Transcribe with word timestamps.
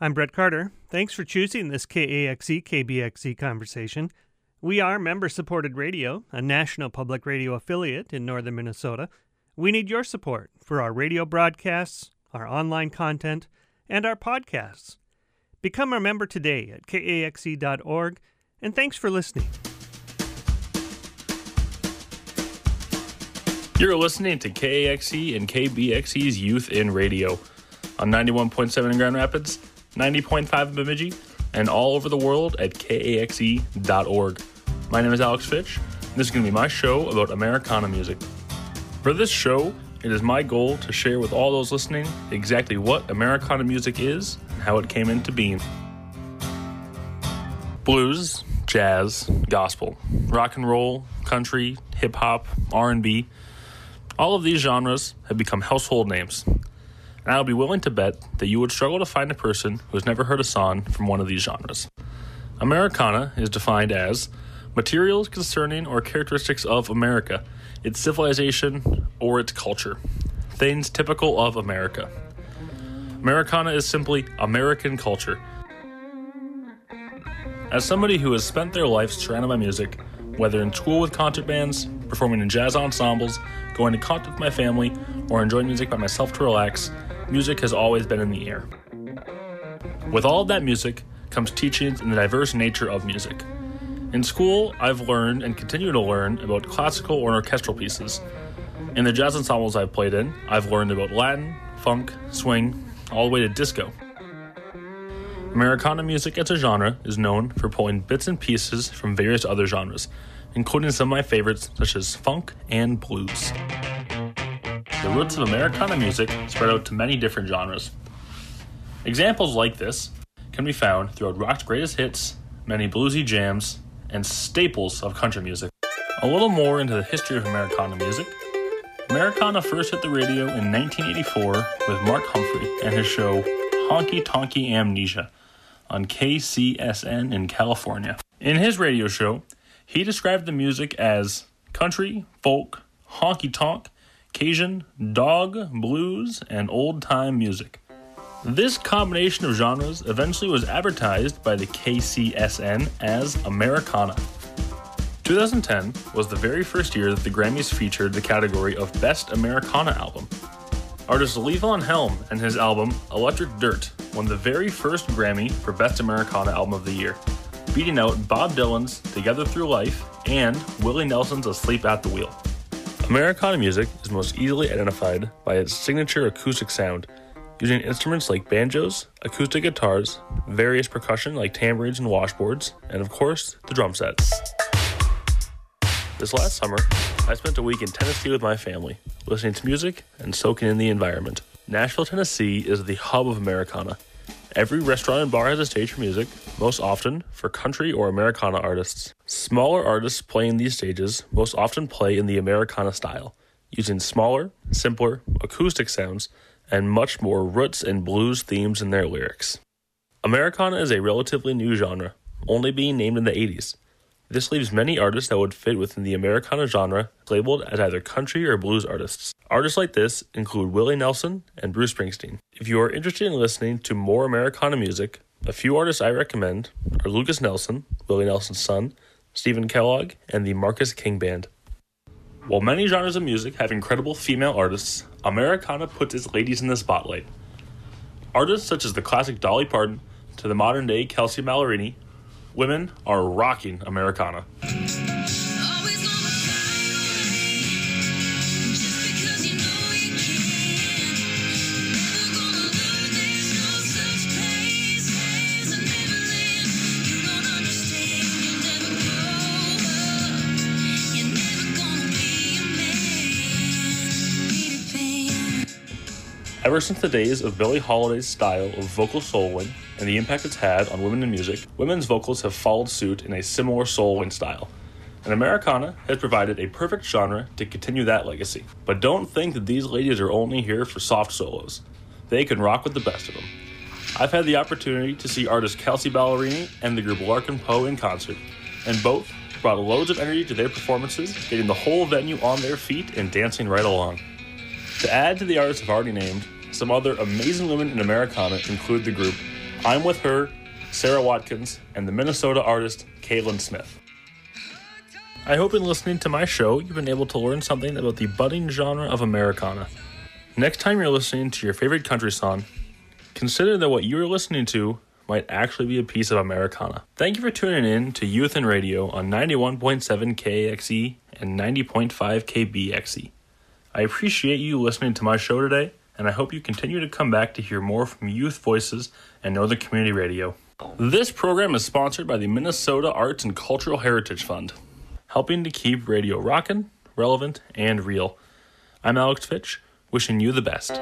I'm 0.00 0.14
Brett 0.14 0.30
Carter. 0.30 0.70
Thanks 0.88 1.12
for 1.12 1.24
choosing 1.24 1.70
this 1.70 1.84
KAXE 1.84 2.62
KBXE 2.62 3.36
conversation. 3.36 4.12
We 4.60 4.78
are 4.78 4.96
member 4.96 5.28
supported 5.28 5.76
radio, 5.76 6.22
a 6.30 6.40
national 6.40 6.90
public 6.90 7.26
radio 7.26 7.54
affiliate 7.54 8.12
in 8.12 8.24
northern 8.24 8.54
Minnesota. 8.54 9.08
We 9.56 9.72
need 9.72 9.90
your 9.90 10.04
support 10.04 10.52
for 10.62 10.80
our 10.80 10.92
radio 10.92 11.24
broadcasts, 11.24 12.12
our 12.32 12.46
online 12.46 12.90
content, 12.90 13.48
and 13.88 14.06
our 14.06 14.14
podcasts. 14.14 14.98
Become 15.62 15.92
a 15.92 15.98
member 15.98 16.26
today 16.26 16.70
at 16.70 16.86
kaxe.org, 16.86 18.20
and 18.62 18.76
thanks 18.76 18.96
for 18.96 19.10
listening. 19.10 19.48
You're 23.80 23.96
listening 23.96 24.38
to 24.38 24.48
KAXE 24.48 25.34
and 25.34 25.48
KBXE's 25.48 26.40
Youth 26.40 26.70
in 26.70 26.92
Radio 26.92 27.36
on 27.98 28.12
91.7 28.12 28.92
in 28.92 28.96
Grand 28.96 29.16
Rapids 29.16 29.58
90.5 29.98 30.68
in 30.68 30.74
Bemidji, 30.74 31.12
and 31.52 31.68
all 31.68 31.96
over 31.96 32.08
the 32.08 32.16
world 32.16 32.56
at 32.60 32.72
kaxe.org. 32.72 34.40
My 34.90 35.02
name 35.02 35.12
is 35.12 35.20
Alex 35.20 35.44
Fitch. 35.44 35.76
And 35.76 36.16
this 36.16 36.28
is 36.28 36.30
going 36.30 36.44
to 36.44 36.50
be 36.50 36.54
my 36.54 36.68
show 36.68 37.08
about 37.08 37.30
Americana 37.30 37.88
music. 37.88 38.16
For 39.02 39.12
this 39.12 39.28
show, 39.28 39.74
it 40.04 40.12
is 40.12 40.22
my 40.22 40.42
goal 40.42 40.78
to 40.78 40.92
share 40.92 41.18
with 41.18 41.32
all 41.32 41.50
those 41.50 41.72
listening 41.72 42.06
exactly 42.30 42.76
what 42.76 43.10
Americana 43.10 43.64
music 43.64 43.98
is 43.98 44.38
and 44.50 44.62
how 44.62 44.78
it 44.78 44.88
came 44.88 45.10
into 45.10 45.32
being. 45.32 45.60
Blues, 47.82 48.44
jazz, 48.66 49.28
gospel, 49.48 49.98
rock 50.26 50.56
and 50.56 50.68
roll, 50.68 51.04
country, 51.24 51.76
hip 51.96 52.14
hop, 52.14 52.46
R&B, 52.72 53.26
all 54.18 54.36
of 54.36 54.44
these 54.44 54.60
genres 54.60 55.14
have 55.26 55.36
become 55.36 55.60
household 55.60 56.08
names 56.08 56.44
and 57.24 57.34
I 57.34 57.38
would 57.38 57.46
be 57.46 57.52
willing 57.52 57.80
to 57.80 57.90
bet 57.90 58.16
that 58.38 58.46
you 58.46 58.60
would 58.60 58.72
struggle 58.72 58.98
to 58.98 59.06
find 59.06 59.30
a 59.30 59.34
person 59.34 59.80
who 59.90 59.96
has 59.96 60.06
never 60.06 60.24
heard 60.24 60.40
a 60.40 60.44
song 60.44 60.82
from 60.82 61.06
one 61.06 61.20
of 61.20 61.28
these 61.28 61.42
genres. 61.42 61.88
Americana 62.60 63.32
is 63.36 63.48
defined 63.48 63.92
as 63.92 64.28
materials 64.74 65.28
concerning 65.28 65.86
or 65.86 66.00
characteristics 66.00 66.64
of 66.64 66.90
America, 66.90 67.44
its 67.84 68.00
civilization, 68.00 69.06
or 69.20 69.40
its 69.40 69.52
culture, 69.52 69.98
things 70.50 70.90
typical 70.90 71.40
of 71.40 71.56
America. 71.56 72.08
Americana 73.22 73.72
is 73.72 73.86
simply 73.86 74.24
American 74.38 74.96
culture. 74.96 75.40
As 77.70 77.84
somebody 77.84 78.18
who 78.18 78.32
has 78.32 78.44
spent 78.44 78.72
their 78.72 78.86
life 78.86 79.10
surrounded 79.10 79.48
by 79.48 79.56
music, 79.56 80.00
whether 80.36 80.62
in 80.62 80.72
school 80.72 81.00
with 81.00 81.12
concert 81.12 81.46
bands, 81.46 81.88
performing 82.08 82.40
in 82.40 82.48
jazz 82.48 82.76
ensembles, 82.76 83.38
going 83.74 83.92
to 83.92 83.98
concert 83.98 84.30
with 84.30 84.40
my 84.40 84.50
family, 84.50 84.92
or 85.30 85.42
enjoying 85.42 85.66
music 85.66 85.90
by 85.90 85.96
myself 85.96 86.32
to 86.34 86.44
relax, 86.44 86.90
music 87.28 87.60
has 87.60 87.72
always 87.72 88.06
been 88.06 88.20
in 88.20 88.30
the 88.30 88.48
air. 88.48 88.64
With 90.10 90.24
all 90.24 90.42
of 90.42 90.48
that 90.48 90.62
music 90.62 91.04
comes 91.30 91.50
teachings 91.50 92.00
in 92.00 92.10
the 92.10 92.16
diverse 92.16 92.54
nature 92.54 92.90
of 92.90 93.04
music. 93.04 93.44
In 94.12 94.22
school, 94.22 94.74
I've 94.80 95.02
learned 95.02 95.42
and 95.42 95.56
continue 95.56 95.92
to 95.92 96.00
learn 96.00 96.38
about 96.38 96.66
classical 96.66 97.16
or 97.16 97.34
orchestral 97.34 97.76
pieces. 97.76 98.20
In 98.96 99.04
the 99.04 99.12
jazz 99.12 99.36
ensembles 99.36 99.76
I've 99.76 99.92
played 99.92 100.14
in, 100.14 100.32
I've 100.48 100.72
learned 100.72 100.90
about 100.90 101.10
Latin, 101.10 101.54
funk, 101.76 102.12
swing, 102.30 102.84
all 103.12 103.26
the 103.26 103.30
way 103.30 103.40
to 103.40 103.48
disco. 103.48 103.92
Americana 105.52 106.02
music 106.02 106.38
as 106.38 106.50
a 106.50 106.56
genre 106.56 106.96
is 107.04 107.18
known 107.18 107.50
for 107.50 107.68
pulling 107.68 108.00
bits 108.00 108.28
and 108.28 108.38
pieces 108.38 108.88
from 108.88 109.16
various 109.16 109.44
other 109.44 109.66
genres, 109.66 110.08
including 110.58 110.90
some 110.90 111.06
of 111.06 111.16
my 111.16 111.22
favorites 111.22 111.70
such 111.78 111.94
as 111.94 112.16
funk 112.16 112.52
and 112.68 112.98
blues. 112.98 113.52
The 115.04 115.12
roots 115.14 115.36
of 115.36 115.48
Americana 115.48 115.96
music 115.96 116.28
spread 116.48 116.68
out 116.68 116.84
to 116.86 116.94
many 116.94 117.14
different 117.14 117.48
genres. 117.48 117.92
Examples 119.04 119.54
like 119.54 119.76
this 119.76 120.10
can 120.50 120.64
be 120.64 120.72
found 120.72 121.12
throughout 121.12 121.38
rock's 121.38 121.62
greatest 121.62 121.96
hits, 121.96 122.34
many 122.66 122.88
bluesy 122.88 123.24
jams, 123.24 123.78
and 124.10 124.26
staples 124.26 125.00
of 125.00 125.14
country 125.14 125.42
music. 125.42 125.70
A 126.22 126.26
little 126.26 126.48
more 126.48 126.80
into 126.80 126.94
the 126.94 127.04
history 127.04 127.36
of 127.36 127.46
Americana 127.46 127.94
music. 127.94 128.26
Americana 129.10 129.62
first 129.62 129.92
hit 129.92 130.02
the 130.02 130.10
radio 130.10 130.48
in 130.48 130.72
1984 130.72 131.52
with 131.52 132.02
Mark 132.02 132.24
Humphrey 132.26 132.68
and 132.84 132.92
his 132.92 133.06
show 133.06 133.42
Honky 133.88 134.24
Tonky 134.24 134.72
Amnesia 134.72 135.30
on 135.88 136.06
KCSN 136.06 137.32
in 137.32 137.46
California. 137.46 138.18
In 138.40 138.56
his 138.56 138.78
radio 138.78 139.06
show, 139.06 139.42
he 139.88 140.04
described 140.04 140.44
the 140.44 140.52
music 140.52 140.94
as 140.96 141.46
country, 141.72 142.26
folk, 142.42 142.82
honky 143.10 143.50
tonk, 143.50 143.88
Cajun, 144.34 144.84
dog, 145.14 145.72
blues, 145.72 146.42
and 146.50 146.68
old 146.70 147.00
time 147.00 147.38
music. 147.38 147.80
This 148.44 148.76
combination 148.76 149.46
of 149.46 149.54
genres 149.54 150.02
eventually 150.02 150.50
was 150.50 150.68
advertised 150.68 151.42
by 151.42 151.56
the 151.56 151.66
KCSN 151.68 152.86
as 153.00 153.42
Americana. 153.46 154.14
2010 155.24 155.94
was 156.14 156.28
the 156.28 156.36
very 156.36 156.62
first 156.62 156.94
year 156.94 157.14
that 157.14 157.24
the 157.24 157.30
Grammys 157.30 157.72
featured 157.72 158.12
the 158.12 158.20
category 158.20 158.76
of 158.76 158.92
Best 159.00 159.32
Americana 159.32 159.92
Album. 159.92 160.28
Artist 161.08 161.38
Levon 161.38 161.82
Helm 161.82 162.18
and 162.30 162.38
his 162.38 162.58
album 162.58 162.94
Electric 163.10 163.56
Dirt 163.56 163.90
won 164.12 164.26
the 164.26 164.36
very 164.36 164.68
first 164.68 165.06
Grammy 165.08 165.50
for 165.50 165.72
Best 165.72 166.00
Americana 166.00 166.50
Album 166.50 166.74
of 166.74 166.84
the 166.84 166.92
Year, 166.92 167.16
beating 167.74 167.98
out 167.98 168.28
Bob 168.28 168.52
Dylan's 168.52 169.00
Together 169.12 169.44
Through 169.44 169.68
Life 169.68 170.04
and 170.26 170.56
Willie 170.82 171.04
Nelson's 171.04 171.46
Asleep 171.46 171.84
at 171.84 172.02
the 172.02 172.08
Wheel. 172.08 172.34
Americana 173.08 173.58
music 173.58 173.88
is 174.02 174.10
most 174.10 174.38
easily 174.38 174.70
identified 174.70 175.30
by 175.44 175.56
its 175.56 175.74
signature 175.74 176.26
acoustic 176.26 176.70
sound, 176.70 177.06
using 177.60 177.80
instruments 177.80 178.28
like 178.28 178.48
banjos, 178.48 179.06
acoustic 179.22 179.62
guitars, 179.62 180.20
various 180.48 180.88
percussion 180.88 181.34
like 181.34 181.54
tambourines 181.54 181.98
and 181.98 182.08
washboards, 182.08 182.72
and 182.90 183.00
of 183.00 183.08
course, 183.08 183.56
the 183.66 183.74
drum 183.74 183.94
set. 183.94 184.16
This 186.18 186.34
last 186.34 186.56
summer, 186.56 186.78
I 187.28 187.34
spent 187.34 187.58
a 187.58 187.62
week 187.62 187.80
in 187.80 187.88
Tennessee 187.88 188.30
with 188.30 188.42
my 188.42 188.56
family, 188.56 188.98
listening 189.26 189.54
to 189.54 189.66
music 189.66 190.02
and 190.18 190.34
soaking 190.34 190.68
in 190.68 190.78
the 190.78 190.88
environment. 190.88 191.42
Nashville, 191.66 192.06
Tennessee 192.06 192.58
is 192.58 192.84
the 192.84 192.94
hub 192.96 193.28
of 193.28 193.36
Americana. 193.36 193.98
Every 194.58 194.80
restaurant 194.80 195.22
and 195.22 195.30
bar 195.30 195.48
has 195.50 195.60
a 195.60 195.66
stage 195.66 195.92
for 195.92 196.00
music, 196.00 196.26
most 196.58 196.80
often 196.80 197.22
for 197.30 197.48
country 197.48 197.92
or 197.92 198.08
Americana 198.08 198.58
artists. 198.58 199.14
Smaller 199.24 199.86
artists 199.86 200.20
playing 200.20 200.56
these 200.56 200.74
stages 200.74 201.22
most 201.30 201.54
often 201.54 201.86
play 201.86 202.18
in 202.18 202.26
the 202.26 202.38
Americana 202.38 202.92
style, 202.92 203.36
using 203.70 204.00
smaller, 204.00 204.50
simpler, 204.72 205.22
acoustic 205.40 205.88
sounds 205.88 206.28
and 206.72 206.90
much 206.90 207.22
more 207.22 207.44
roots 207.44 207.84
and 207.84 208.04
blues 208.04 208.42
themes 208.42 208.82
in 208.82 208.90
their 208.90 209.06
lyrics. 209.06 209.60
Americana 210.24 210.78
is 210.78 210.90
a 210.90 211.00
relatively 211.00 211.54
new 211.54 211.76
genre, 211.76 212.14
only 212.48 212.72
being 212.72 212.96
named 212.96 213.16
in 213.16 213.22
the 213.22 213.30
80s. 213.30 213.76
This 214.30 214.52
leaves 214.52 214.70
many 214.70 214.98
artists 214.98 215.30
that 215.30 215.38
would 215.38 215.54
fit 215.54 215.78
within 215.78 216.04
the 216.04 216.12
Americana 216.12 216.66
genre 216.66 217.08
labeled 217.30 217.62
as 217.62 217.80
either 217.80 218.00
country 218.00 218.46
or 218.46 218.58
blues 218.58 218.84
artists. 218.84 219.32
Artists 219.50 219.78
like 219.78 219.94
this 219.94 220.22
include 220.34 220.70
Willie 220.70 220.96
Nelson 220.96 221.44
and 221.56 221.72
Bruce 221.72 221.94
Springsteen. 221.94 222.38
If 222.52 222.68
you 222.68 222.78
are 222.80 222.90
interested 222.90 223.26
in 223.26 223.32
listening 223.32 223.78
to 223.80 223.94
more 223.94 224.26
Americana 224.26 224.76
music, 224.76 225.20
a 225.46 225.52
few 225.54 225.78
artists 225.78 226.02
I 226.02 226.10
recommend 226.10 226.70
are 227.02 227.10
Lukas 227.10 227.40
Nelson, 227.40 227.86
Willie 228.06 228.26
Nelson's 228.26 228.60
son, 228.60 228.92
Stephen 229.32 229.66
Kellogg, 229.66 230.12
and 230.28 230.46
the 230.46 230.52
Marcus 230.52 230.92
King 230.92 231.18
Band. 231.18 231.46
While 232.48 232.60
many 232.60 232.86
genres 232.86 233.16
of 233.16 233.22
music 233.22 233.54
have 233.54 233.72
incredible 233.72 234.14
female 234.14 234.52
artists, 234.52 235.04
Americana 235.24 235.86
puts 235.86 236.14
its 236.14 236.34
ladies 236.34 236.60
in 236.60 236.68
the 236.68 236.76
spotlight. 236.76 237.24
Artists 238.34 238.68
such 238.68 238.84
as 238.84 238.92
the 238.92 239.00
classic 239.02 239.40
Dolly 239.40 239.64
Parton 239.64 240.00
to 240.36 240.48
the 240.48 240.54
modern 240.54 240.86
day 240.86 241.06
Kelsea 241.06 241.40
Ballerini 241.40 241.94
Women 242.58 242.90
are 243.06 243.22
rocking 243.22 243.80
Americana. 243.86 244.44
Ever 266.64 266.80
since 266.80 267.00
the 267.00 267.08
days 267.08 267.40
of 267.40 267.56
Billie 267.56 267.78
Holiday's 267.78 268.26
style 268.26 268.66
of 268.76 268.82
vocal 268.86 269.20
soloing 269.20 269.68
and 269.98 270.08
the 270.08 270.16
impact 270.16 270.44
it's 270.44 270.56
had 270.56 270.88
on 270.90 271.02
women 271.02 271.22
in 271.22 271.30
music, 271.30 271.66
women's 271.76 272.06
vocals 272.06 272.42
have 272.42 272.54
followed 272.54 272.88
suit 272.88 273.24
in 273.24 273.32
a 273.32 273.42
similar 273.42 273.84
soloing 273.84 274.32
style. 274.32 274.68
And 275.24 275.32
Americana 275.32 275.94
has 276.06 276.18
provided 276.18 276.60
a 276.60 276.68
perfect 276.68 277.04
genre 277.04 277.48
to 277.56 277.66
continue 277.66 278.04
that 278.04 278.26
legacy. 278.26 278.64
But 278.84 279.00
don't 279.00 279.26
think 279.26 279.54
that 279.54 279.66
these 279.66 279.84
ladies 279.84 280.20
are 280.20 280.30
only 280.30 280.62
here 280.62 280.84
for 280.84 281.00
soft 281.00 281.32
solos. 281.32 281.82
They 282.28 282.44
can 282.44 282.60
rock 282.60 282.84
with 282.84 282.94
the 282.94 283.00
best 283.00 283.28
of 283.28 283.34
them. 283.34 283.44
I've 284.18 284.32
had 284.32 284.46
the 284.46 284.56
opportunity 284.56 285.14
to 285.16 285.28
see 285.28 285.46
artist 285.46 285.78
Kelsea 285.78 286.10
Ballerini 286.10 286.70
and 286.82 286.96
the 286.96 287.02
group 287.02 287.20
Larkin 287.20 287.58
Poe 287.58 287.86
in 287.86 287.96
concert, 287.96 288.36
and 288.86 289.02
both 289.02 289.30
brought 289.60 289.78
loads 289.78 290.10
of 290.10 290.18
energy 290.18 290.44
to 290.44 290.54
their 290.54 290.68
performances, 290.68 291.36
getting 291.48 291.66
the 291.66 291.74
whole 291.74 292.06
venue 292.06 292.40
on 292.40 292.60
their 292.60 292.76
feet 292.76 293.16
and 293.16 293.30
dancing 293.30 293.68
right 293.68 293.84
along. 293.84 294.20
To 295.00 295.12
add 295.12 295.38
to 295.38 295.44
the 295.44 295.58
artists 295.58 295.82
I've 295.82 295.90
already 295.90 296.12
named, 296.12 296.46
some 296.70 296.90
other 296.90 297.14
amazing 297.14 297.68
women 297.68 297.90
in 297.90 298.00
Americana 298.00 298.58
include 298.68 299.04
the 299.04 299.12
group 299.12 299.34
I'm 299.84 300.04
with 300.04 300.20
her, 300.20 300.50
Sara 300.90 301.22
Watkins, 301.22 301.80
and 301.94 302.06
the 302.06 302.12
Minnesota 302.12 302.62
artist 302.62 303.06
Caitlin 303.22 303.60
Smith. 303.60 303.98
I 305.46 305.56
hope 305.56 305.72
in 305.72 305.82
listening 305.82 306.18
to 306.20 306.28
my 306.28 306.44
show 306.44 306.78
you've 306.78 306.94
been 306.94 307.08
able 307.08 307.26
to 307.26 307.38
learn 307.38 307.62
something 307.62 307.96
about 307.96 308.16
the 308.16 308.26
budding 308.26 308.68
genre 308.68 309.08
of 309.08 309.20
Americana. 309.20 309.88
Next 310.56 310.80
time 310.80 310.98
you're 310.98 311.08
listening 311.08 311.50
to 311.52 311.66
your 311.66 311.74
favorite 311.74 312.04
country 312.04 312.32
song, 312.32 312.64
consider 313.34 313.78
that 313.78 313.88
what 313.88 314.04
you're 314.04 314.26
listening 314.26 314.66
to 314.66 314.98
might 315.28 315.46
actually 315.48 315.86
be 315.86 315.98
a 315.98 316.02
piece 316.02 316.30
of 316.30 316.38
Americana. 316.38 317.04
Thank 317.16 317.36
you 317.36 317.42
for 317.42 317.50
tuning 317.50 317.84
in 317.84 318.12
to 318.12 318.26
Youth 318.26 318.56
in 318.56 318.66
Radio 318.66 319.08
on 319.10 319.30
91.7 319.30 320.34
KAXE 320.36 321.16
and 321.40 321.58
90.5 321.58 322.10
KBXE. 322.44 323.30
I 323.94 324.00
appreciate 324.02 324.58
you 324.58 324.80
listening 324.80 325.14
to 325.14 325.24
my 325.24 325.36
show 325.36 325.60
today, 325.60 325.92
and 326.18 326.28
I 326.28 326.32
hope 326.32 326.52
you 326.52 326.60
continue 326.60 326.98
to 327.00 327.08
come 327.08 327.30
back 327.30 327.54
to 327.54 327.62
hear 327.62 327.80
more 327.80 328.04
from 328.04 328.28
youth 328.28 328.58
voices 328.58 329.10
and 329.42 329.54
Northern 329.54 329.78
Community 329.78 330.12
Radio. 330.12 330.56
This 330.98 331.30
program 331.30 331.74
is 331.74 331.84
sponsored 331.84 332.26
by 332.26 332.36
the 332.36 332.48
Minnesota 332.48 333.10
Arts 333.12 333.44
and 333.44 333.54
Cultural 333.54 333.98
Heritage 333.98 334.44
Fund, 334.44 334.72
helping 335.28 335.64
to 335.64 335.70
keep 335.70 336.08
radio 336.08 336.38
rockin', 336.38 336.90
relevant, 337.16 337.60
and 337.74 338.04
real. 338.04 338.36
I'm 339.02 339.16
Alex 339.16 339.46
Fitch, 339.46 339.80
wishing 340.10 340.40
you 340.40 340.52
the 340.52 340.62
best. 340.62 341.00